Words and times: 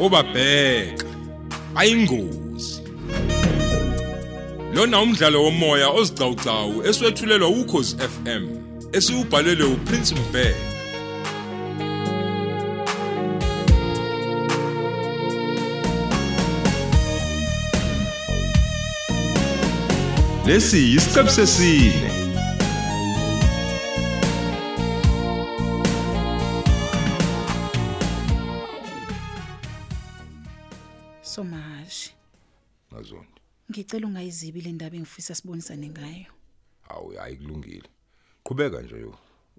obabheka. 0.00 1.06
Ayingozi. 1.74 2.82
Lona 4.74 5.00
umdlalo 5.02 5.42
womoya 5.44 5.88
ozicawucawu 5.98 6.74
eswetshulelwa 6.88 7.48
ukhozi 7.48 7.96
FM 7.96 8.44
esiubhalelwe 8.92 9.66
uPrince 9.74 10.14
Mbeki 10.14 10.70
lesi 20.46 20.80
isiqebu 20.96 21.30
sesine. 21.30 22.09
Le 35.30 35.34
ndaba 35.34 35.34
engifisa 35.34 35.34
sibonisane 35.34 35.88
ngayo. 35.88 36.26
awu 36.88 37.10
hayi 37.16 37.36
kulungile 37.36 37.88
qhubeka 38.44 38.82
nje 38.82 38.94
u- 39.04 39.14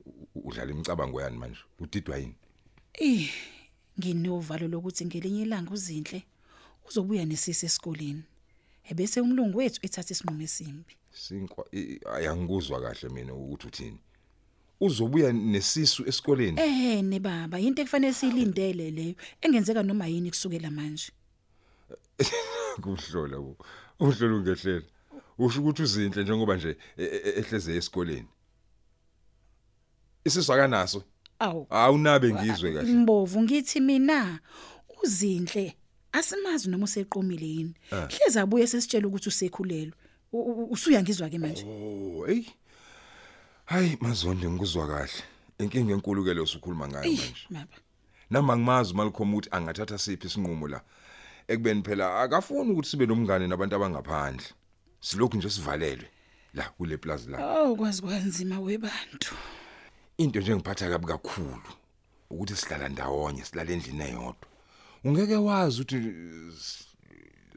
u- 0.06 0.42
udlala 0.50 0.72
imicabango 0.72 1.22
yani 1.22 1.38
manje 1.38 1.60
udidwa 1.80 2.18
yini 2.18 2.36
Eh, 2.94 3.30
nginovalo 4.00 4.68
lokuthi 4.68 5.06
ngelinye 5.06 5.42
ilanga 5.42 5.72
uzinhle 5.72 6.24
uzobuya 6.90 7.26
nesisi 7.26 7.66
esikoleni. 7.66 8.24
Ebese 8.90 9.22
umlungu 9.22 9.58
wethu 9.58 9.80
ethatha 9.84 10.12
isinqumo 10.12 10.44
esimbi. 10.44 10.96
sinkwa 11.12 11.66
i- 11.74 12.00
ayangikuzwa 12.06 12.82
kahle 12.82 13.10
mina 13.10 13.34
ukuthi 13.34 13.68
uthini 13.68 14.00
uzobuya 14.82 15.32
nesisu 15.34 16.04
esikoleni 16.08 16.60
Eh 16.60 17.04
ne 17.04 17.20
baba, 17.20 17.60
into 17.60 17.82
ekufanele 17.82 18.14
siyilindele 18.14 18.92
leyo 18.92 19.16
engenzeka 19.42 19.84
noma 19.84 20.08
yini 20.08 20.30
kusukela 20.30 20.72
manje. 20.72 21.12
kuhlola 22.82 23.38
ku 23.38 23.56
uhlola 24.00 24.36
ungehlela 24.36 24.84
usho 25.46 25.60
ukuthi 25.62 25.82
uzinhle 25.84 26.24
njengoba 26.24 26.56
nje 26.56 26.78
e- 26.98 27.04
e- 27.04 27.34
ehleze 27.40 27.76
esikoleni. 27.76 28.28
Isizwa 30.26 30.58
kanaso? 30.58 31.04
Awu, 31.40 31.68
awunabe 31.70 32.34
ngizwe 32.34 32.74
kahle. 32.74 32.94
Mbovu 32.94 33.42
ngithi 33.42 33.80
mina 33.80 34.40
uzinhle 35.04 35.76
asimazi 36.12 36.70
noma 36.70 36.84
useqomile 36.84 37.46
yini. 37.46 37.74
Hleza 37.90 38.42
abuye 38.42 38.68
sesitshela 38.68 39.08
ukuthi 39.08 39.30
usekhulelwe. 39.30 39.94
Usuya 40.70 41.02
ngizwa 41.02 41.30
ke 41.30 41.40
manje. 41.40 41.66
oh 41.66 42.26
hey 42.28 42.44
hayi 43.66 43.98
mazonde 44.02 44.50
ngikuzwa 44.50 44.88
kahle. 44.88 45.24
Inkinga 45.60 45.94
enkulu 45.94 46.24
ke 46.24 46.34
leyo 46.34 46.44
ukhuluma 46.44 46.88
ngayo 46.88 47.12
manje. 47.12 47.48
baba. 47.50 47.78
nama 48.30 48.58
ngimazi 48.58 48.94
Malcolm 48.94 49.34
ukuthi 49.34 49.50
angathatha 49.52 49.98
siphi 49.98 50.28
isinqumo 50.28 50.68
la. 50.68 50.82
Ekubeni 51.48 51.84
phela 51.84 52.22
akafuni 52.22 52.72
ukuthi 52.72 52.90
sibe 52.90 53.06
nomngane 53.06 53.48
nabantu 53.48 53.76
abangaphandle. 53.76 54.46
Silokhu 55.02 55.38
nje 55.38 55.50
sivalelwe 55.50 56.08
la 56.54 56.70
kule 56.70 56.98
plaza 56.98 57.32
la 57.32 57.38
Oh 57.62 57.76
kwazi 57.76 58.02
kwanzima 58.02 58.60
webantu. 58.60 59.36
into 60.18 60.40
nje 60.42 60.56
ngiphatha 60.56 60.90
kabi 60.90 61.06
kakhulu 61.08 61.62
ukuthi 62.30 62.56
sihlala 62.56 62.90
ndawonye 62.90 63.44
silala 63.46 63.72
endlini 63.72 64.04
eyodwa 64.04 64.36
ungeke 65.04 65.36
wazi 65.36 65.82
ukuthi 65.82 65.98
uh, 65.98 66.54
s- 66.54 66.88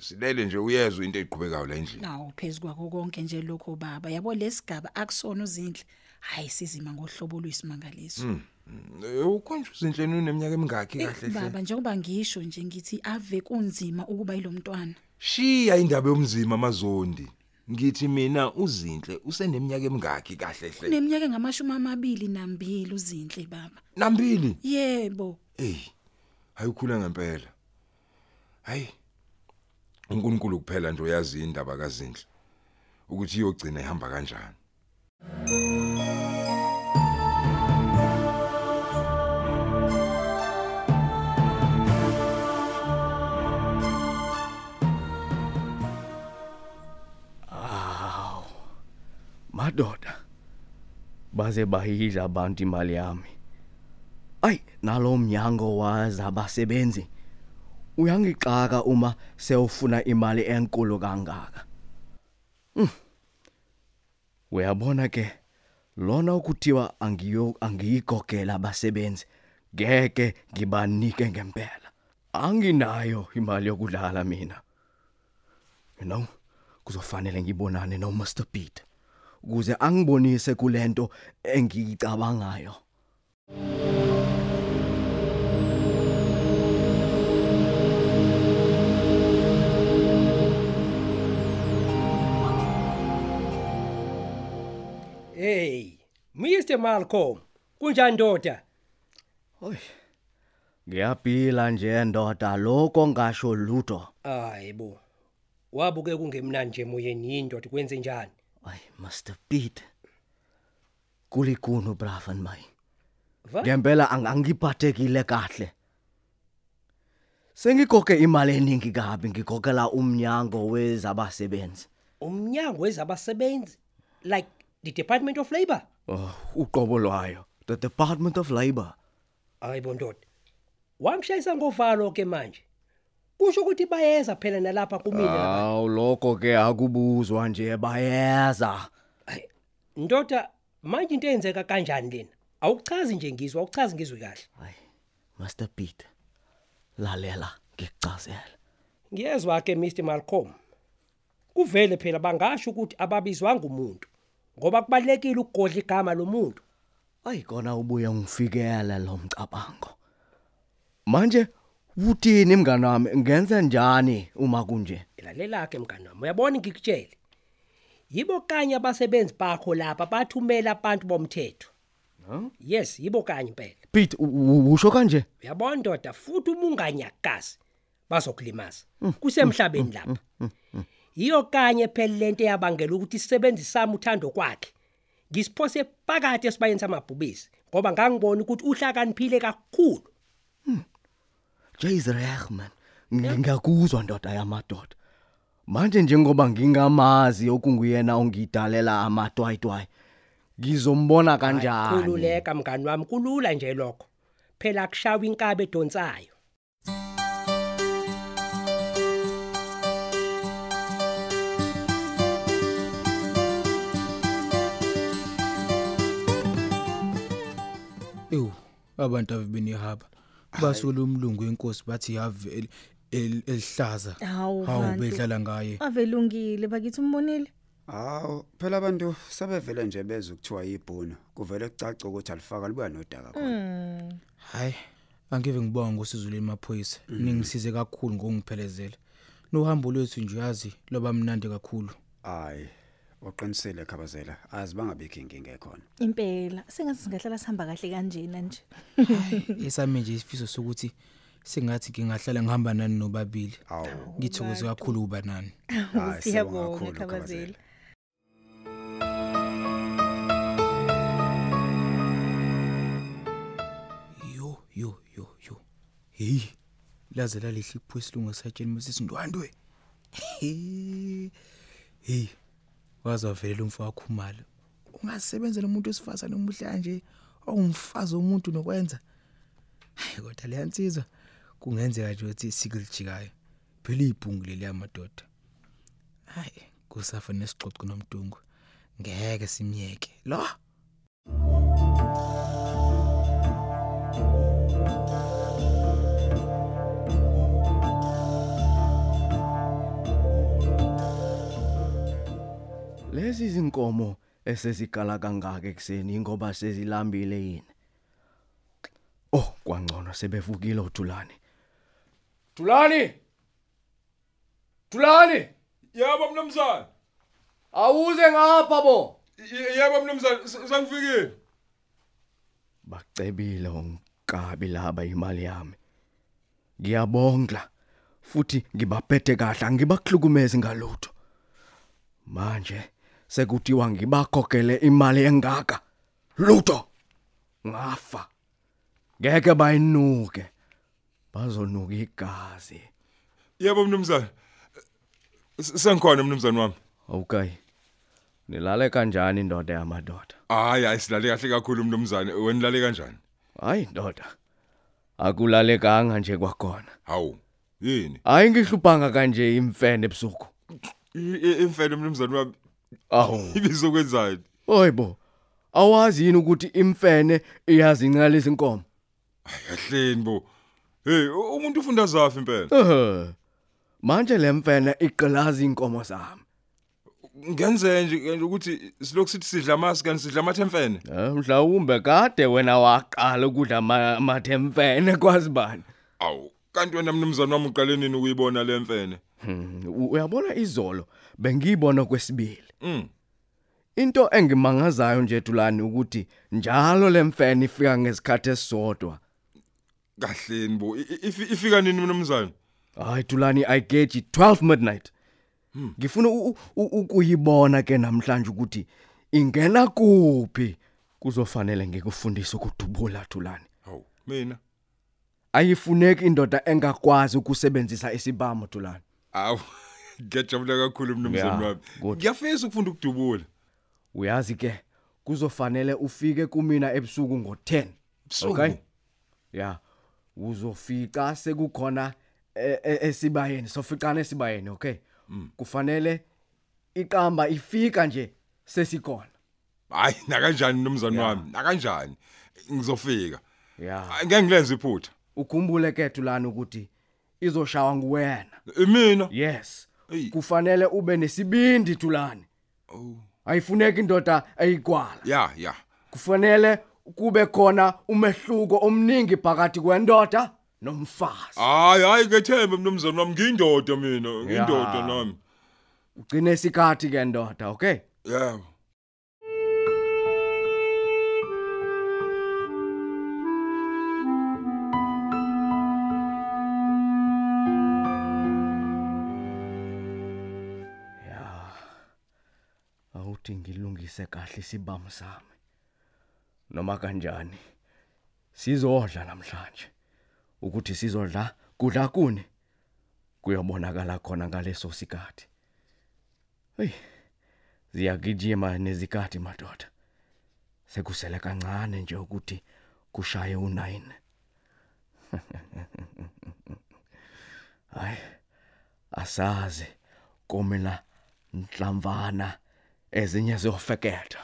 silele 0.00 0.44
nje 0.44 0.58
uyezwe 0.58 1.04
into 1.06 1.18
eqhubekayo 1.18 1.66
la 1.66 1.74
endlini 1.74 2.02
Nawo 2.02 2.32
phezulu 2.36 2.60
kwako 2.74 2.88
konke 2.90 3.22
nje 3.22 3.42
lokho 3.42 3.76
baba. 3.76 4.10
Yabo 4.10 4.34
lesigaba 4.34 4.94
akusona 4.94 5.44
uzinhle. 5.44 5.84
Hayi 6.20 6.48
sizima 6.48 6.92
ngohlobo 6.92 7.40
luyisimangaliso. 7.40 8.40
Eh, 9.04 9.27
ukhonje 9.28 9.70
uzinhleni 9.70 10.14
uneminyaka 10.18 10.54
emingaki 10.54 10.98
Eh, 10.98 11.06
kahle 11.06 11.28
hle 11.28 11.40
Baba 11.40 11.60
njengoba 11.60 11.96
ngisho 11.96 12.42
nje 12.42 12.64
ngithi 12.64 13.00
ave 13.02 13.40
kunzima 13.40 14.06
ukuba 14.06 14.36
ilomntwana. 14.36 14.94
Shiya 15.19 15.77
indaba 15.77 16.08
yomzima 16.08 16.57
mazondi 16.57 17.29
ngithi 17.70 18.08
mina 18.08 18.52
uzinhle 18.55 19.20
useneminyaka 19.25 19.85
emingaki 19.85 20.36
kahle 20.36 20.69
hle. 20.69 20.89
Uneminyaka 20.89 21.29
ngamashumi 21.29 21.73
amabili 21.73 22.29
nambili 22.29 22.95
uzinhle 22.95 23.47
baba. 23.47 23.80
nambili? 23.97 24.57
Yebo. 24.63 25.39
hey 25.57 25.77
ayikhula 26.57 26.98
ngempela. 26.98 27.48
Hayi 28.63 28.89
uNkulunkulu 30.11 30.61
kuphela 30.61 30.92
nje 30.92 31.02
uyazi 31.02 31.42
indaba 31.42 31.77
kazinhle. 31.77 32.25
Ukuthi 33.08 33.39
iyogcina 33.39 33.81
ihamba 33.81 34.08
kanjani. 34.08 34.57
Madoda 49.64 50.13
baze 51.33 51.64
bahidla 51.67 52.25
abantu 52.25 52.63
imali 52.63 52.95
yami 52.95 53.30
ay 54.42 54.58
nalo 54.83 55.17
mnyango 55.17 55.77
wazabasebenzi 55.79 57.08
uyangixaka 57.97 58.85
uma 58.85 59.14
sewufuna 59.36 60.05
imali 60.05 60.42
enkulu 60.55 60.98
kangaka. 60.98 61.64
Hmm. 62.75 62.89
uyabona 64.51 65.08
ke 65.08 65.33
lona 65.96 66.35
ukuthiwa 66.35 67.01
angiyo 67.01 67.57
angiyigogela 67.61 68.55
abasebenzi 68.55 69.25
ngeke 69.75 70.35
ngibanike 70.52 71.31
ngempela. 71.31 71.89
Anginayo 72.33 73.27
imali 73.35 73.69
yokudlala 73.69 74.25
mina. 74.25 74.61
You 76.01 76.07
know 76.07 76.27
kuzofanele 76.85 77.42
ngibonane 77.42 77.98
no 77.98 78.13
Mr 78.13 78.45
Peter. 78.52 78.85
Ukuze 79.44 79.72
angibonise 79.86 80.55
kulento 80.60 81.05
engiyicabangayo 81.55 82.74
Hey, 95.34 95.98
Mr 96.34 96.78
Malcolm, 96.78 97.38
kunjani 97.78 98.14
ndoda? 98.14 98.62
Hoy. 99.60 99.77
Ngiyaphila 100.88 101.70
nje 101.70 102.04
ndoda 102.04 102.56
lokho 102.56 103.08
ngasho 103.08 103.54
lutho. 103.54 104.08
Hayibo. 104.22 105.00
Wabuke 105.72 106.16
kungemnandi 106.16 106.68
nje 106.68 106.84
moyeni 106.84 107.38
indoda 107.38 107.68
kwenze 107.70 107.96
njani? 107.98 108.30
Ay 108.64 108.80
Mr 108.98 109.36
Pete. 109.48 109.83
Kulikunu 111.30 111.95
bravan 111.95 112.41
my. 112.42 112.61
Va? 113.52 113.63
Ngempela 113.63 114.08
ang- 114.11 114.27
angiphathekile 114.27 115.25
kahle. 115.25 115.73
Sengigoke 117.55 118.17
imali 118.19 118.57
eningi 118.57 118.91
kabi 118.91 119.29
ngigokela 119.30 119.91
umnyango 119.91 120.67
wezabasebenzi. 120.67 121.86
Umnyango 122.20 122.83
wezabasebenzi 122.83 123.77
like 124.25 124.48
the 124.83 124.91
Department 124.92 125.39
of 125.39 125.52
Labor. 125.52 125.83
Oh, 126.08 126.35
uqobo 126.57 126.98
lwayo. 126.98 127.45
The 127.67 127.77
Department 127.77 128.38
of 128.38 128.50
Labor. 128.50 128.94
Hayibo 129.61 129.94
ndoda. 129.94 130.19
Wangishayisa 131.00 131.56
ngovalo 131.56 132.11
ke 132.11 132.25
manje. 132.25 132.63
Kusho 133.44 133.60
ukuthi 133.60 133.86
bayeza 133.86 134.36
phela 134.36 134.60
nalapha 134.60 134.98
kumina 134.98 135.24
lapha. 135.24 135.58
Aw 135.58 135.88
lokho 135.88 136.36
ke 136.36 136.56
akubuzwa 136.56 137.48
nje 137.48 137.76
bayeza. 137.76 138.88
Hayi, 139.26 139.48
Ndoda, 139.96 140.50
manje 140.82 141.14
into 141.14 141.26
eyenzeka 141.26 141.64
kanjani 141.64 142.10
lena? 142.10 142.28
Awuchazi 142.60 143.16
nje 143.16 143.32
ngizwa, 143.32 143.60
awuchazi 143.60 143.94
ngizwe 143.94 144.19
kahle. 144.19 144.42
Ay 144.62 144.72
Mr 145.38 145.69
Pete. 145.76 146.06
Lalela 146.98 147.52
ngikuchazela. 147.74 148.56
Ngiyezwa 149.14 149.60
ke 149.60 149.74
Mr 149.74 150.02
Malcolm. 150.02 150.52
Kuvele 151.54 151.96
phela 151.96 152.19
bangasho 152.19 152.70
ukuthi 152.70 152.96
ababizwanga 152.98 153.66
umuntu 153.66 154.08
ngoba 154.58 154.82
kubalekile 154.82 155.40
ukugodla 155.40 155.78
igama 155.78 156.14
lomuntu. 156.14 156.62
Ay 157.24 157.42
kona 157.42 157.76
ubuye 157.76 158.10
ngifikele 158.10 158.98
lo 158.98 159.16
mcabango. 159.16 159.90
Manje 161.06 161.46
uthini 161.96 162.56
mngani 162.56 162.85
wami 162.85 163.17
ngenze 163.17 163.62
njani 163.62 164.29
uma 164.35 164.64
kunje? 164.64 165.06
Lalela 165.23 165.67
ke 165.67 165.79
mngani 165.79 166.08
wami, 166.08 166.23
uyabona 166.23 166.58
ngikutshela. 166.58 167.08
Yibo 168.11 168.41
kanye 168.41 168.75
abasebenzi 168.75 169.35
bakho 169.38 169.75
lapha 169.75 170.06
bathumela 170.06 170.70
abantu 170.70 171.06
bomthetho. 171.06 171.69
Yes, 172.61 173.00
yibo 173.00 173.23
kanye 173.23 173.49
impela. 173.49 173.75
Pete 173.93 174.17
usho 174.19 174.91
kanje? 174.91 175.25
Uyabona 175.43 175.76
ndoda, 175.76 176.12
futhi 176.12 176.50
uma 176.50 176.67
unganyakazi 176.67 177.58
bazokulimaza. 178.11 178.85
Kusemhlabeni 179.20 179.93
lapha. 179.93 180.17
Yiyo 181.17 181.43
kanye 181.43 181.88
phela 181.88 182.17
lento 182.17 182.44
eyabangela 182.44 182.94
ukuthi 182.94 183.17
isisebenzi 183.17 183.64
sami 183.64 183.94
uthando 183.94 184.31
kwakhe. 184.31 184.73
Ngisiphose 185.32 185.85
phakathi 186.06 186.46
esibayeni 186.46 186.81
samabhubisi 186.81 187.50
ngoba 187.69 187.93
ngangibona 187.93 188.43
ukuthi 188.43 188.64
uhlakaniphile 188.64 189.41
kakhulu. 189.41 190.02
Jays 191.78 192.06
Rehman 192.06 192.70
ngiyakuzwa 193.12 194.02
ndoda 194.02 194.30
yamadoda. 194.30 194.94
Manje 195.66 196.02
njengoba 196.02 196.48
ngingamazi 196.50 197.50
okunguyena 197.50 198.16
ongidalela 198.16 199.00
amatwayitwayi 199.06 199.86
ngizombona 200.60 201.38
kanjani? 201.38 202.02
khululeka 202.02 202.54
mngani 202.54 202.84
wami. 202.86 203.04
Kulula 203.04 203.52
nje 203.52 203.74
lokho. 203.74 204.06
Phela 204.58 204.86
kushawa 204.86 205.26
inkabe 205.26 205.62
edonsayo. 205.64 206.34
Ewu 218.30 218.52
abantu 218.98 219.34
avibinihaba 219.34 220.06
basule 220.62 221.00
umlungu 221.00 221.44
enkosi 221.44 221.82
bathi 221.86 222.14
have 222.16 222.50
el- 222.50 222.68
el- 223.10 223.42
elihlaza. 223.46 224.12
Hawu 224.20 224.64
hawu 224.64 224.82
bantu. 224.82 225.00
bedlala 225.00 225.40
ngaye. 225.40 225.76
Avelungile 225.80 226.68
bakithi 226.68 227.00
umbonile. 227.00 227.50
Hawu 227.86 228.44
phela 228.58 228.76
abantu 228.76 229.14
sebevele 229.30 229.84
nje 229.84 230.02
bezwe 230.02 230.36
kuthiwa 230.36 230.64
yibhunu. 230.64 231.16
Kuvele 231.34 231.68
kucaca 231.68 232.04
ukuthi 232.08 232.32
alifaka 232.32 232.68
libuya 232.68 232.88
nodaka 232.88 233.30
khona. 233.32 234.14
Hayi 234.52 234.74
angive 235.30 235.60
ngibonga 235.60 235.92
ngosizwe 235.92 236.30
lemaphoyisa 236.30 237.00
ningisize 237.08 237.72
kakhulu 237.72 238.14
ngokungiphelezela. 238.14 238.96
Nohambo 239.52 239.92
lwethu 239.92 240.20
nje 240.20 240.38
yazi 240.38 240.74
loba 240.90 241.12
mnandi 241.12 241.48
kakhulu. 241.48 241.90
Hayi. 242.22 242.68
Uqinisile 243.24 243.84
khabazela 243.84 244.36
azi 244.52 244.74
bangabikho 244.76 245.20
inkinga 245.20 245.50
ekhona. 245.56 245.82
Impela 245.98 246.64
sengathi 246.68 247.02
singahlala 247.02 247.38
sihamba 247.38 247.66
kahle 247.66 247.90
kanjena 247.90 248.40
nje. 248.40 248.60
esami 249.66 250.00
nje 250.00 250.14
isifiso 250.14 250.46
sokuthi 250.46 250.92
singathi 251.44 251.90
ngingahlala 251.92 252.42
ngihamba 252.42 252.74
nani 252.74 252.98
nobabili. 252.98 253.56
Awu. 253.68 254.14
Ngithokoze 254.18 254.64
kakhulu 254.64 255.04
uba 255.04 255.22
nani. 255.22 255.52
Hayi, 255.68 255.82
sibonga 255.92 256.22
Siyabonga 256.22 256.78
kakhulu, 256.78 256.98
khabazela. 256.98 257.54
yo 264.36 264.58
yo 264.74 264.98
yo 265.16 265.26
yo. 265.46 265.56
Hey 266.12 266.40
laze 267.14 267.40
lalihle 267.40 267.74
iphu 267.74 267.98
esilungu 267.98 268.34
satsheni 268.34 268.72
masisindwandwe 268.74 269.50
hey. 272.00 272.28
Wazavelela 273.04 273.62
umfaka 273.62 273.92
khumalo 273.92 274.42
ungasebenzela 275.02 275.66
umuntu 275.66 275.88
wesifazane 275.88 276.34
umuhla 276.34 276.76
nje 276.76 277.02
ongumfazi 277.46 278.14
womuntu 278.16 278.52
nokwenza. 278.52 278.98
Hayi 279.94 280.20
kodwa 280.22 280.46
leyansizwa 280.48 281.04
kungenzeka 281.60 282.12
nje 282.12 282.24
ukuthi 282.24 282.52
sikulijikayo 282.52 283.30
phela 283.82 284.02
ibhungu 284.02 284.44
leli 284.44 284.66
amadoda 284.66 285.22
hayi 286.24 286.62
kusafa 286.88 287.32
nesixoxo 287.32 287.82
nomdungu 287.86 288.38
ngeke 289.00 289.46
simyeke 289.46 290.10
lo! 290.24 290.40
Lezi 303.14 303.49
zinkomo 303.49 304.16
esezigala 304.44 305.19
kangaka 305.19 305.69
ekseni 305.69 306.20
ngoba 306.20 306.55
sezilambile 306.55 307.38
yini? 307.46 307.72
Oh 309.32 309.49
kwangcono 309.64 310.12
sebevukile 310.14 310.81
uThulani. 310.81 311.34
Thulani! 312.55 313.02
Thulani! 314.90 315.49
Yebo 315.94 316.32
mnumzane. 316.32 316.87
awuze 317.72 318.31
ngapha 318.32 318.82
bo! 318.82 319.20
Yebo 319.78 320.05
mnumzane 320.05 320.49
sangifikile. 320.49 321.32
bacebile 322.84 323.69
onkabi 323.69 324.67
laba 324.69 325.05
imali 325.05 325.44
yami. 325.44 325.76
Ngiyabonga 326.81 327.69
futhi 328.22 328.67
ngibaphethe 328.76 329.37
kahle 329.37 329.70
ngibaklukumezi 329.70 330.58
ngalutho. 330.58 331.10
Manje 332.26 332.94
sekuthiwa 333.34 333.90
ngibakhokhele 333.90 334.75
imali 334.76 335.25
engaka 335.25 335.81
lutho 336.38 336.78
ngafa 337.66 338.22
ngeke 339.20 339.54
bayinuke 339.54 340.44
bazonuka 341.34 341.94
igazi 341.94 342.81
Yebo 343.58 343.84
mnumzane. 343.86 344.26
Sengikhona 345.60 346.22
mnumzane 346.22 346.58
wami. 346.60 346.75
okay 347.08 347.48
nilale 348.48 348.90
kanjani 348.90 349.40
indoda 349.40 349.75
yamadoda 349.75 350.34
Hayi 350.48 350.86
ayisilale 350.86 351.28
kahle 351.28 351.48
kakhulu 351.48 351.84
mnumzane. 351.84 352.32
Wenilale 352.32 352.81
kanjani? 352.81 353.19
hayi 353.60 353.88
ndoda 353.90 354.25
akulalekanga 355.19 356.19
nje 356.19 356.36
kwakhona 356.36 356.92
Hawu. 357.04 357.38
Yini? 357.81 358.20
hayi 358.25 358.50
ngihluphanga 358.50 359.10
kanje 359.10 359.56
imfene 359.56 360.04
ebusuku 360.06 360.46
Imfene 361.60 361.96
mnumzane 361.96 362.36
wami 362.36 362.52
awu 363.11 363.50
ibizokwenzani? 363.56 364.38
Oyibo. 364.67 365.17
Awazi 365.73 366.25
yini 366.25 366.37
ukuthi 366.38 366.67
imfene 366.67 367.41
iyazincala 367.67 368.37
izinkomo? 368.37 368.82
Kahleni 369.69 370.23
bo. 370.23 370.43
Hey, 371.05 371.29
umuntu 371.29 371.81
ufunda 371.81 372.06
zafi 372.06 372.38
impela. 372.38 372.69
Eh. 372.70 373.26
Manje 374.02 374.38
lemfene 374.38 374.94
iqalaza 375.00 375.64
inkomo 375.64 376.02
zami. 376.02 376.41
Ngenze 377.50 378.05
nje 378.05 378.31
ukuthi 378.43 378.93
silokhu 379.02 379.29
sithi 379.31 379.46
sidla 379.46 379.75
amasi 379.75 380.05
kanti 380.05 380.23
sidla 380.23 380.41
amathemfene. 380.41 381.00
Eh 381.17 381.32
mhlawumbe 381.35 382.00
kade 382.00 382.46
wena 382.46 382.79
waqala 382.79 383.46
ukudla 383.46 383.76
ama- 383.79 384.17
amathemfene 384.17 385.17
kwazi 385.17 385.50
bani. 385.50 385.82
Awu, 386.19 386.50
kanti 386.73 386.96
wena 386.96 387.12
mnumzane 387.12 387.52
wami 387.52 387.67
uqale 387.67 387.96
nini 387.96 388.17
ukuyibona 388.17 388.64
lemfene? 388.64 389.19
Hmm, 389.44 389.82
uyabona 390.10 390.55
izolo 390.55 391.08
bengiyibona 391.39 392.05
kwesibili. 392.05 392.63
Mm. 392.81 393.08
Into 393.96 394.29
engimangazayo 394.32 395.22
nje 395.22 395.41
Dulani 395.41 395.82
ukuthi 395.82 396.27
njalo 396.53 397.10
lemfene 397.10 397.65
ifika 397.65 397.98
ngesikhathi 397.98 398.51
esisodwa. 398.51 399.19
Kahleni 400.20 400.77
bo. 400.77 400.96
I- 400.96 401.01
i- 401.03 401.29
ifi- 401.29 401.53
Ifika 401.53 401.81
nini 401.81 402.01
mnumzane? 402.01 402.53
Hayi 402.96 403.24
Dulani 403.29 403.65
I 403.65 403.81
get 403.81 404.15
you 404.15 404.22
12 404.32 404.63
midnight. 404.63 405.13
Ngifuna 405.98 406.29
u- 406.29 406.56
u- 406.77 406.82
ukuyibona 407.01 407.82
ke 407.82 407.98
namhlanje 407.98 408.51
ukuthi 408.51 408.86
ingena 409.32 409.86
kuphi 409.86 410.77
kuzofanele 411.19 411.86
ngikufundise 411.86 412.56
ukudubula 412.56 413.27
Dulani. 413.31 413.65
Hawu, 413.84 414.05
mina. 414.27 414.58
Ayifuneki 415.53 416.24
indoda 416.24 416.63
engakwazi 416.65 417.39
ukusebenzisa 417.39 418.13
isibamo 418.13 418.69
Dulani. 418.72 419.03
Awu. 419.34 419.60
Ngiyajabula 420.22 420.76
kakhulu 420.88 421.17
mnumzane 421.17 421.48
Ya, 421.62 421.69
wami. 421.69 421.81
good. 422.00 422.19
Ngiyafisa 422.19 422.67
ukufunda 422.67 422.91
ukudubula. 422.91 423.44
Uyazi 424.14 424.55
ke 424.55 424.81
kuzofanele 425.24 425.94
ufike 425.94 426.46
kumina 426.46 426.93
ebusuku 426.94 427.34
ngo10. 427.34 427.86
Ebusuku? 428.26 428.53
Okay? 428.53 428.74
Ya. 429.53 429.79
Uzofika 430.36 431.36
sekukhona 431.36 432.14
e- 432.55 432.79
e- 432.82 432.98
esibayeni, 433.08 433.69
sofikana 433.69 434.20
esibayeni, 434.20 434.69
okay? 434.70 434.94
Kufanele 435.56 436.24
iqamba 436.94 437.48
ifika 437.48 438.06
nje 438.06 438.32
sesikhona. 438.64 439.29
Hayi, 439.91 440.17
nakanjani 440.29 440.81
mnumzane 440.81 441.17
Ya. 441.17 441.22
wami? 441.22 441.50
Nakanjani? 441.50 442.17
Ngizofika. 442.72 443.41
Ya. 443.79 444.08
Ngeke 444.26 444.43
ngilenze 444.43 444.74
iphutha. 444.74 445.10
Ukhumbule 445.36 445.93
ke 445.93 446.08
Dulani 446.08 446.46
ukuthi 446.46 446.88
izoshawa 447.46 447.96
nguwena. 447.96 448.44
Mina. 448.86 449.29
Yes. 449.31 449.89
Eyi. 450.10 450.31
Kufanele 450.31 450.86
ube 450.86 451.17
nesibindi 451.17 451.96
Dulani. 451.96 452.44
Oh. 452.89 453.17
Ayifuneki 453.44 454.01
indoda 454.01 454.43
eyikwala. 454.58 455.17
Ya, 455.24 455.51
ya. 455.56 455.74
Kufanele 456.10 456.79
kube 457.15 457.46
khona 457.46 457.94
umehluko 458.08 458.77
omningi 458.82 459.36
phakathi 459.36 459.81
kwendoda 459.81 460.51
nomfazi. 460.82 461.56
Hayi, 461.60 462.03
hayi 462.05 462.27
ngethembe 462.27 462.77
mnumzane 462.77 463.19
wami 463.20 463.32
ngiyindoda 463.32 463.96
mina, 463.96 464.31
ngiyindoda 464.44 464.94
Ya. 464.94 465.06
nami. 465.06 465.36
Ugcine 466.17 466.53
isikhathi 466.53 467.08
ke 467.10 467.24
ndoda, 467.24 467.69
okay? 467.69 467.96
Yebo. 468.24 468.65
Ngilungise 484.14 484.26
kahle 484.26 484.58
isibamo 484.58 485.10
sami. 485.10 485.54
Noma 486.70 486.98
kanjani? 486.98 487.58
Sizodla 488.52 489.24
namhlanje. 489.24 489.90
Ukuthi 490.62 490.94
sizodla 490.94 491.54
kudla 491.78 492.08
kuni? 492.08 492.44
Kuyobonakala 493.42 494.18
khona 494.18 494.48
ngaleso 494.48 494.92
sikhathi. 494.92 495.46
Hey 496.76 496.92
ziyagijima 497.92 498.78
nezikhathi 498.78 499.38
madoda. 499.38 499.90
Sekusele 500.86 501.38
kancane 501.38 502.02
nje 502.02 502.16
ukuthi 502.16 502.62
kushaye 503.12 503.56
u9 503.56 504.02
hayi 507.94 508.18
asazi 509.12 509.86
komela 510.46 511.02
nhlamvana 511.54 512.59
ezinye 513.21 513.54
ziyofeketha 513.62 514.40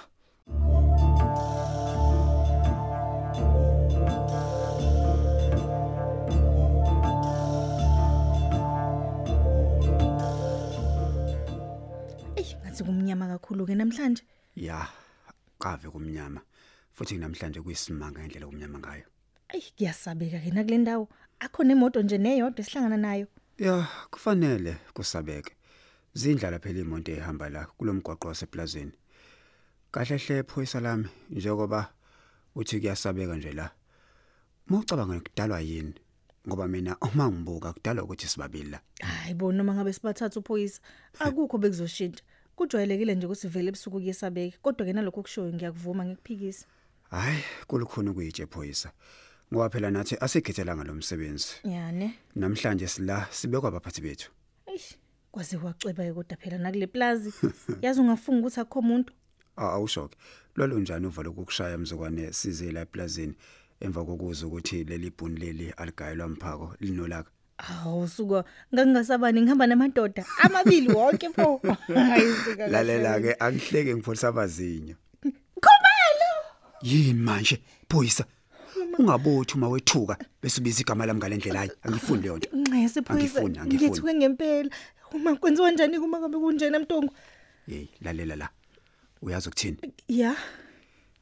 Ey 12.37 12.47
ngathi 12.63 12.85
kumnyama 12.85 13.27
kakhulu 13.29 13.67
ke 13.67 13.75
namhlanje. 13.75 14.23
ya 14.57 14.87
qave 15.59 15.89
kumnyama 15.91 16.41
futhi 16.95 17.19
namhlanje 17.19 17.61
kuyisimanga 17.61 18.21
ngendlela 18.21 18.47
kumnyama 18.47 18.79
ngayo 18.79 19.07
Ey 19.55 19.63
kuyasabeka 19.77 20.39
ke 20.39 20.51
na 20.55 20.63
kule 20.65 20.79
ndawo. 20.79 21.09
Akho 21.41 21.65
nemoto 21.65 22.03
nje 22.03 22.19
neyodwa 22.19 22.61
esihlangana 22.61 22.97
nayo. 22.97 23.27
ya 23.59 23.87
kufanele 24.11 24.77
kusabeke 24.95 25.53
zindlala 26.15 26.59
phela 26.59 26.81
imoto 26.81 27.13
ehamba 27.13 27.49
la 27.51 27.67
kulomgwaqo 27.67 28.29
waseplazini. 28.29 28.93
Kahle 29.93 30.17
hle 30.17 30.43
phoyisa 30.43 30.81
lami 30.81 31.09
njengoba 31.31 31.93
uthi 32.55 32.81
kuyasabeka 32.81 33.37
nje 33.37 33.53
la. 33.53 33.71
Mawucabanga 34.67 35.15
ngokudalwa 35.15 35.61
yini? 35.61 35.95
Ngoba 36.49 36.69
mina 36.69 36.97
uma 37.01 37.31
ngibuka 37.31 37.73
kudalwa 37.73 38.05
ukuthi 38.05 38.27
sibabili 38.27 38.71
la. 38.71 38.81
Hayi 39.01 39.35
bo 39.35 39.53
noma 39.53 39.75
ngabe 39.75 39.93
sibathatha 39.93 40.41
uphoyisa 40.41 40.81
akukho 41.19 41.59
bekuzoshintsha. 41.59 42.25
Kujwayelekile 42.57 43.15
nje 43.15 43.27
ukuthi 43.27 43.49
vele 43.49 43.69
ebusuku 43.69 43.97
kuyesabeke 43.97 44.59
kodwa 44.63 44.87
ke 44.87 44.93
nalokho 44.93 45.23
kushoyo 45.23 45.53
ngiyakuvuma 45.53 46.05
ngikuphikisa. 46.05 46.67
hayi 47.11 47.45
kulukhona 47.67 48.11
ukuyitshe 48.11 48.47
phoyisa 48.47 48.93
ngoba 49.53 49.71
phela 49.71 49.91
nathi 49.91 50.17
asikhethelanga 50.21 50.85
lo 50.85 50.95
msebenzi. 50.95 51.55
Yani. 51.65 52.15
namhlanje 52.37 52.89
sila 52.89 53.27
sibekwa 53.31 53.69
abaphathi 53.69 54.01
bethu. 54.01 54.31
Eish. 54.67 55.00
Kwaze 55.33 55.57
wacweba 55.57 56.13
kodwa 56.15 56.37
phela 56.37 56.59
nakule 56.59 56.87
plaza. 56.87 57.31
Yazi 57.83 58.01
ungafunga 58.01 58.41
ukuthi 58.41 58.61
akho 58.61 58.79
umuntu. 58.79 59.13
Ah, 59.57 59.73
awushoke 59.73 60.17
lolo 60.57 60.79
njani 60.79 61.07
uvalo 61.07 61.31
ukukushaya 61.31 61.79
mzukwane 61.79 62.33
size 62.33 62.73
la 62.73 62.81
eplazini 62.81 63.35
emva 63.81 64.05
kokuza 64.05 64.47
ukuthi 64.47 64.85
leli 64.85 65.11
bhuni 65.11 65.41
leli 65.41 65.71
aligayelwa 65.77 66.29
mphako 66.29 66.75
linolaka 66.81 67.31
Awu 67.59 68.09
suka 68.09 68.45
ngangingasabani 68.75 69.43
ngihamba 69.43 69.67
namadoda 69.67 70.25
amabili 70.43 70.93
wonke 70.93 71.29
pho. 71.29 71.61
Hayi 71.95 72.35
sika. 72.45 72.67
lalela 72.67 73.21
ke 73.21 73.37
angihleke 73.39 73.95
ngipholisa 73.95 74.29
abazinyo 74.29 74.95
Khomelo. 75.61 76.33
yini 76.83 77.15
manje 77.15 77.63
phoyisa 77.89 78.25
ungabothi 78.99 79.55
uma 79.55 79.69
wethuka 79.69 80.17
bese 80.43 80.61
ubiza 80.61 80.81
igama 80.81 81.07
lami 81.07 81.19
ngalendlela 81.21 81.59
hayi 81.59 81.71
angifuni 81.83 82.23
leyo 82.23 82.37
nto 82.37 82.49
Nqese 82.57 83.03
phoyisa. 83.03 83.41
Angifuni, 83.41 83.59
angifuni. 83.59 83.91
Ngithuke 83.91 84.15
ngempela. 84.15 84.71
Uma 85.13 85.37
kwenziwa 85.37 85.71
njani 85.71 85.99
kuma 86.01 86.19
ngabe 86.21 86.39
kunjena 86.39 86.79
mntongo? 86.79 87.15
hey 87.67 87.87
lalela 88.01 88.37
la 88.37 88.49
uyazi 89.23 89.49
ukuthini 89.49 89.77
Ya. 90.09 90.37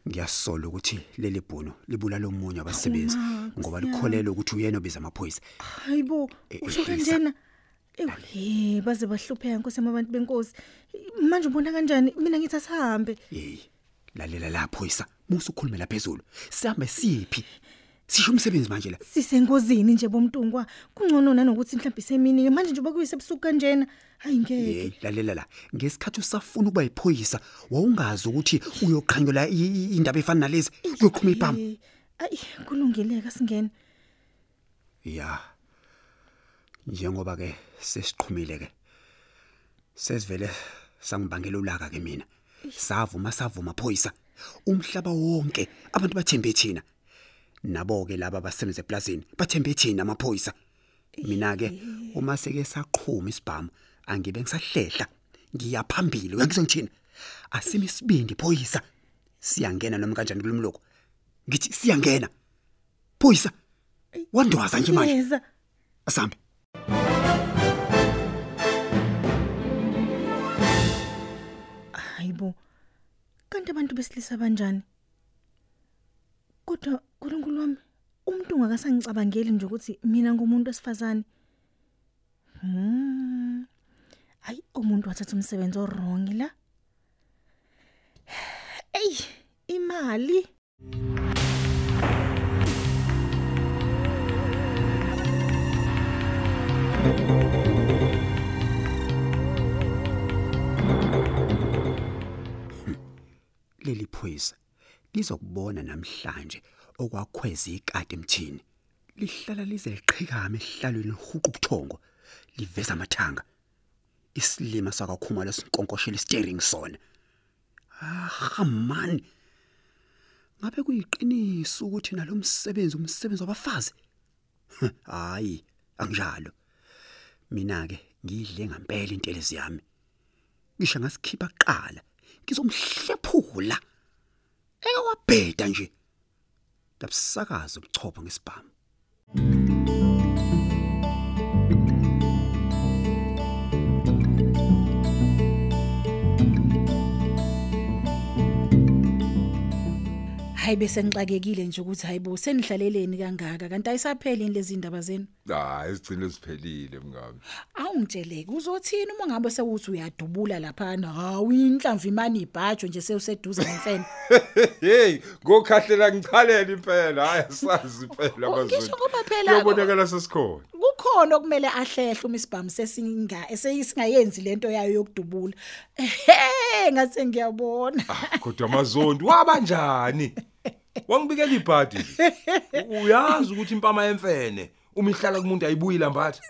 ngiyasola 0.09 0.69
ukuthi 0.69 1.01
leli 1.19 1.41
bhuno 1.41 1.73
libulala 1.89 2.27
omunye 2.29 2.59
wabasebenzi 2.59 3.17
Uma, 3.17 3.51
ngoba 3.59 3.81
likholelwa 3.81 4.33
ukuthi 4.33 4.57
uyena 4.57 4.79
obiza 4.79 4.99
amaphoyisa 4.99 5.41
Hayibo, 5.59 6.31
Eh, 6.51 6.61
usho 6.63 6.81
eh, 6.81 6.87
kanjena. 6.87 7.33
Ewe, 7.97 8.81
baze 8.81 9.07
bahlupheka 9.07 9.59
Nkosi 9.59 9.81
abantu 9.81 10.11
benkosi. 10.13 10.53
Manje 11.23 11.49
ubona 11.49 11.73
kanjani? 11.73 12.15
Mina 12.19 12.39
ngithi 12.39 12.57
asihambe. 12.57 13.17
hey 13.31 13.59
lalela 14.15 14.51
la 14.51 14.69
phoyisa 14.69 15.07
musu 15.29 15.53
ukhulumela 15.53 15.87
phezulu 15.87 16.23
sihambe 16.51 16.87
siphi 16.87 17.45
sisho 18.09 18.33
umsebenzi 18.33 18.69
manje 18.69 18.91
la. 18.91 18.99
Sisengozini 19.13 19.93
nje 19.95 20.09
bomntungwa. 20.09 20.67
Kungcono 20.95 21.35
nanokuthi 21.35 21.77
mhlawumbe 21.77 22.03
semini 22.03 22.51
manje 22.51 22.73
nje 22.73 22.81
bakuyise 22.81 23.17
ebusuku 23.17 23.41
kanjena. 23.41 23.87
Hayi 24.19 24.39
ngeke. 24.39 24.55
hey 24.55 24.91
lalela 25.03 25.35
la. 25.35 25.45
Ngesikhathi 25.77 26.21
usafuna 26.21 26.69
ukuba 26.69 26.83
yiphoyisa 26.83 27.41
wawungazi 27.71 28.29
ukuthi 28.29 28.57
i- 29.49 29.97
indaba 29.97 30.19
efana 30.19 30.41
nalezi? 30.41 30.71
Uyoqhuma 31.01 31.31
iphambo 31.31 31.61
Ayi, 32.19 32.39
kulungileka 32.67 33.31
singene. 33.31 33.71
ya. 35.05 35.39
Njengoba 36.87 37.37
ke 37.37 37.55
sesiqhumile 37.81 38.59
ke 38.59 38.69
sesivele 39.95 40.49
sangibangela 41.01 41.59
ulaka 41.59 41.91
ke 41.91 42.01
mina 42.01 42.25
savuma 42.75 43.31
savuma 43.33 43.75
phoyisa. 43.77 44.11
Umhlaba 44.67 45.11
wonke 45.11 45.69
abantu 45.93 46.15
bathembe 46.15 46.53
thina. 46.53 46.83
Nabo 47.65 48.05
ke 48.07 48.17
laba 48.17 48.39
abasebenza 48.39 48.81
eplazini 48.81 49.27
bathembe 49.39 49.75
thina 49.75 50.03
amaphoyisa. 50.03 50.53
Mina 51.25 51.57
ke 51.57 51.69
uma 52.15 52.37
seke 52.37 52.65
saqhuma 52.65 53.29
isibhamu 53.29 53.69
angibe 54.07 54.41
ngisahlehla 54.41 55.07
ngiyaphambili 55.57 56.35
uyakuzwa 56.37 56.63
ngithini 56.65 56.91
asimi 57.51 57.87
isibindi 57.87 58.35
phoyisa. 58.35 58.81
Siyangena 59.41 59.99
noma 59.99 60.15
kanjani 60.15 60.43
kulumloko 60.43 60.81
ngithi 61.49 61.73
siyangena. 61.73 62.29
Phoyisa 63.21 63.51
wandwaza 64.33 64.79
nje 64.81 64.93
manje. 64.93 65.41
Asambe. 66.07 66.37
Hayibo. 71.93 72.55
Kanti 73.51 73.71
abantu 73.71 73.95
besilisa 73.95 74.37
banjani? 74.37 74.83
Kodwa 76.65 77.03
uNkulunkulu 77.21 77.61
wami, 77.61 77.77
umuntu 78.27 78.55
ungakasangicabangeli 78.55 79.51
nje 79.51 79.67
ukuthi 79.67 79.99
mina 80.05 80.35
ngumuntu 80.35 80.69
wesifazane. 80.69 81.25
Hmm. 82.61 83.67
Hayi, 84.41 84.63
umuntu 84.75 85.09
wathatha 85.09 85.37
umsebenzi 85.37 85.79
orong 85.79 86.29
la. 86.39 86.51
Ey, 88.93 89.17
imali. 89.67 90.47
leli 103.85 104.07
phoyisa 104.13 104.57
lizokubona 105.15 105.83
namhlanje 105.83 106.63
okwakhweza 106.99 107.71
ikade 107.71 108.15
emthini. 108.17 108.61
Lihlala 109.17 109.65
lize 109.65 109.91
liqhikame 109.91 110.59
ehlalweni 110.59 111.11
lihuqa 111.11 111.49
ubuthongo 111.51 111.97
liveza 112.59 112.93
amathanga. 112.93 113.43
Isilima 114.35 114.93
sakakhuma 114.93 115.45
lesinkonkoshela 115.45 116.19
steering 116.19 116.61
sona 116.61 116.99
ah 118.01 118.65
man. 118.65 119.21
Ngabe 120.61 120.83
kuyiqiniso 120.83 121.87
ukuthi 121.87 122.17
nalomsebenzi 122.17 122.97
umsebenzi 122.97 123.43
wabafazi? 123.43 123.93
Hayi 125.07 125.65
anginjalo. 125.99 126.51
Mina 127.51 127.87
ke 127.89 127.99
ngidle 128.25 128.67
ngempela 128.67 129.13
intelezi 129.15 129.55
yami 129.55 129.83
ngisho 130.79 130.99
ngasikhipha 131.01 131.49
kuqala 131.49 132.01
ngizomhlephula. 132.45 133.77
Eke 134.87 135.01
wabheda 135.09 135.67
nje. 135.69 135.87
Dabusakaza 137.01 137.75
ubuchopho 137.81 138.23
ngesibhamu. 138.23 138.71
Hayi 150.69 150.77
bese 150.77 151.05
ngixakekile 151.05 151.65
nje 151.65 151.81
ukuthi 151.81 152.07
hayibo 152.07 152.37
senihlaleleni 152.37 153.19
kangaka 153.19 153.69
kanti 153.69 153.91
ayisapheli 153.91 154.49
lezi 154.49 154.75
indaba 154.75 155.01
zenu. 155.01 155.27
hayi 155.49 155.97
sigcine 155.97 156.31
siphelile 156.31 156.99
mngami 157.01 157.39
Awungitsheleke 157.75 158.51
uzothini 158.51 159.13
uma 159.17 159.27
ngabe 159.27 159.51
sewuthi 159.51 159.91
uyadubula 159.91 160.59
lapha 160.59 160.97
na 160.97 161.09
hawu 161.13 161.53
inhlamvu 161.53 162.09
imani 162.09 162.41
ibhajo 162.41 162.87
nje 162.87 163.01
sewuseduze 163.01 163.63
nemfene. 163.65 164.05
hey 164.81 165.19
ngokhahlela 165.45 166.13
ngichalele 166.15 166.73
impela 166.73 167.27
hayi 167.27 167.45
asazi 167.49 168.05
impela 168.05 168.49
Oh, 168.49 168.65
ngisho 168.65 168.97
ngoba 168.97 169.19
phela- 169.29 169.59
yobonakala 169.59 170.07
sesikhona 170.07 170.65
Kukhona 170.99 171.37
okumele 171.37 171.69
ahlehle 171.69 172.21
umisibhamu 172.25 172.71
sesinga 172.71 173.51
eseyisingayenzi 173.51 174.41
lento 174.41 174.71
yayo 174.71 174.93
yokudubula. 174.95 175.55
Ehe 176.75 176.93
ngase 176.93 177.27
ngiyabona. 177.27 178.05
kodwa 178.41 178.67
amazondi 178.69 179.25
wabanjani 179.25 180.35
wangibikela 181.09 181.53
ibhadi 181.53 181.99
uyazi 183.03 183.53
ukuthi 183.53 183.75
impama 183.75 184.05
yemfene 184.05 184.71
uma 184.97 185.11
ihlala 185.11 185.41
kumuntu 185.41 185.67
ayibuyi 185.67 185.99
lambatha 185.99 186.41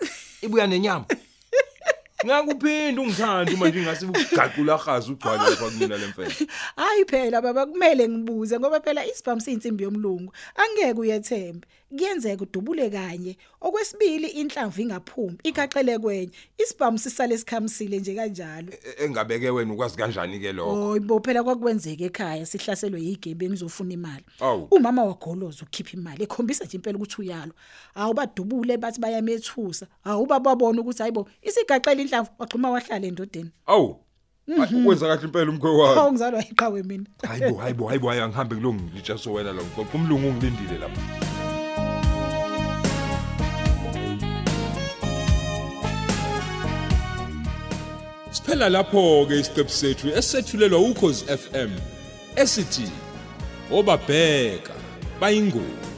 ibuya 0.41 0.67
nenyama. 0.67 1.05
Ngakuphinda 2.25 3.01
ungithanda 3.01 3.53
uma 3.53 3.69
nje 3.69 3.81
ngase 3.81 4.05
ukugaqula 4.05 4.77
gazi 4.85 5.11
ugcwale 5.11 5.49
lapha 5.49 5.69
kumina 5.69 5.97
lemfene 5.97 6.33
Hayi 6.75 7.05
phela 7.05 7.41
baba 7.41 7.65
kumele 7.65 8.09
ngibuze 8.09 8.59
ngoba 8.59 8.79
phela 8.81 9.05
isibhamu 9.05 9.41
siyinsimbi 9.41 9.83
yomlungu. 9.83 10.33
Angeke 10.55 10.99
uyethembe. 10.99 11.67
Kuyenzeka 11.89 12.43
udubule 12.43 12.89
kanye. 12.89 13.37
Okwesibili 13.61 14.27
inhlamvu 14.27 14.81
ingaphumi, 14.81 15.37
igaxele 15.43 15.99
kwenye. 15.99 16.31
Isibhamu 16.57 16.97
sisale 16.97 17.37
sikhamisile 17.37 17.99
nje 17.99 18.15
kanjalo. 18.15 18.67
E- 18.73 19.05
engabeke 19.05 19.49
wena 19.49 19.73
ukwazi 19.73 19.97
kanjani 19.97 20.39
ke 20.39 20.51
lokho 20.53 20.91
Oh, 20.91 20.99
bo 20.99 21.19
phela 21.19 21.43
kwakwenzeka 21.43 22.03
ekhaya 22.03 22.45
sihlaselwe 22.45 23.01
yigebe 23.01 23.49
ngizofuna 23.49 23.93
imali. 23.93 24.25
Awu. 24.39 24.67
Umama 24.71 25.03
wagoloza 25.03 25.63
ukukhipha 25.63 25.97
imali 25.97 26.23
ekhombisa 26.23 26.65
nje 26.65 26.77
impela 26.77 26.97
ukuthi 26.97 27.21
uyalo. 27.21 27.53
Hawu 27.93 28.13
badubule 28.13 28.77
bathi 28.77 28.99
bayamethusa. 29.01 29.87
Hawu 30.03 30.25
bababona 30.25 30.81
ukuthi 30.81 31.01
hayibo 31.01 31.27
isigaxele 31.41 32.03
inhlamvu 32.09 32.31
wagcuma 32.39 32.69
wahlala 32.71 33.07
endodeni. 33.07 33.51
awu 33.65 33.95
wenza 34.85 35.07
kahle 35.07 35.23
impela 35.27 35.51
umkhwe 35.51 35.69
wami 35.71 35.95
Hawu 35.95 36.11
ngizalwa 36.11 36.41
iqhawe 36.51 36.83
mina. 36.83 37.05
hayibo 37.27 37.57
hayibo 37.57 37.87
hayibo 37.87 38.09
hayi 38.09 38.21
angihambe 38.21 38.55
kulungu 38.55 38.83
ngitsha 38.93 39.17
so 39.17 39.33
wena 39.33 39.53
la 39.53 39.61
kumlungu 39.91 40.27
ungilindile 40.27 40.77
lapha 40.77 41.01
Siphela 48.31 48.69
lapho 48.69 49.25
ke 49.27 49.35
isiqephu 49.41 49.73
sethu 49.81 50.07
esethulelwa 50.19 50.79
ukhozi 50.89 51.23
FM 51.41 51.71
esithi 52.43 52.87
obabheka 53.77 54.73
bayingozi. 55.19 55.88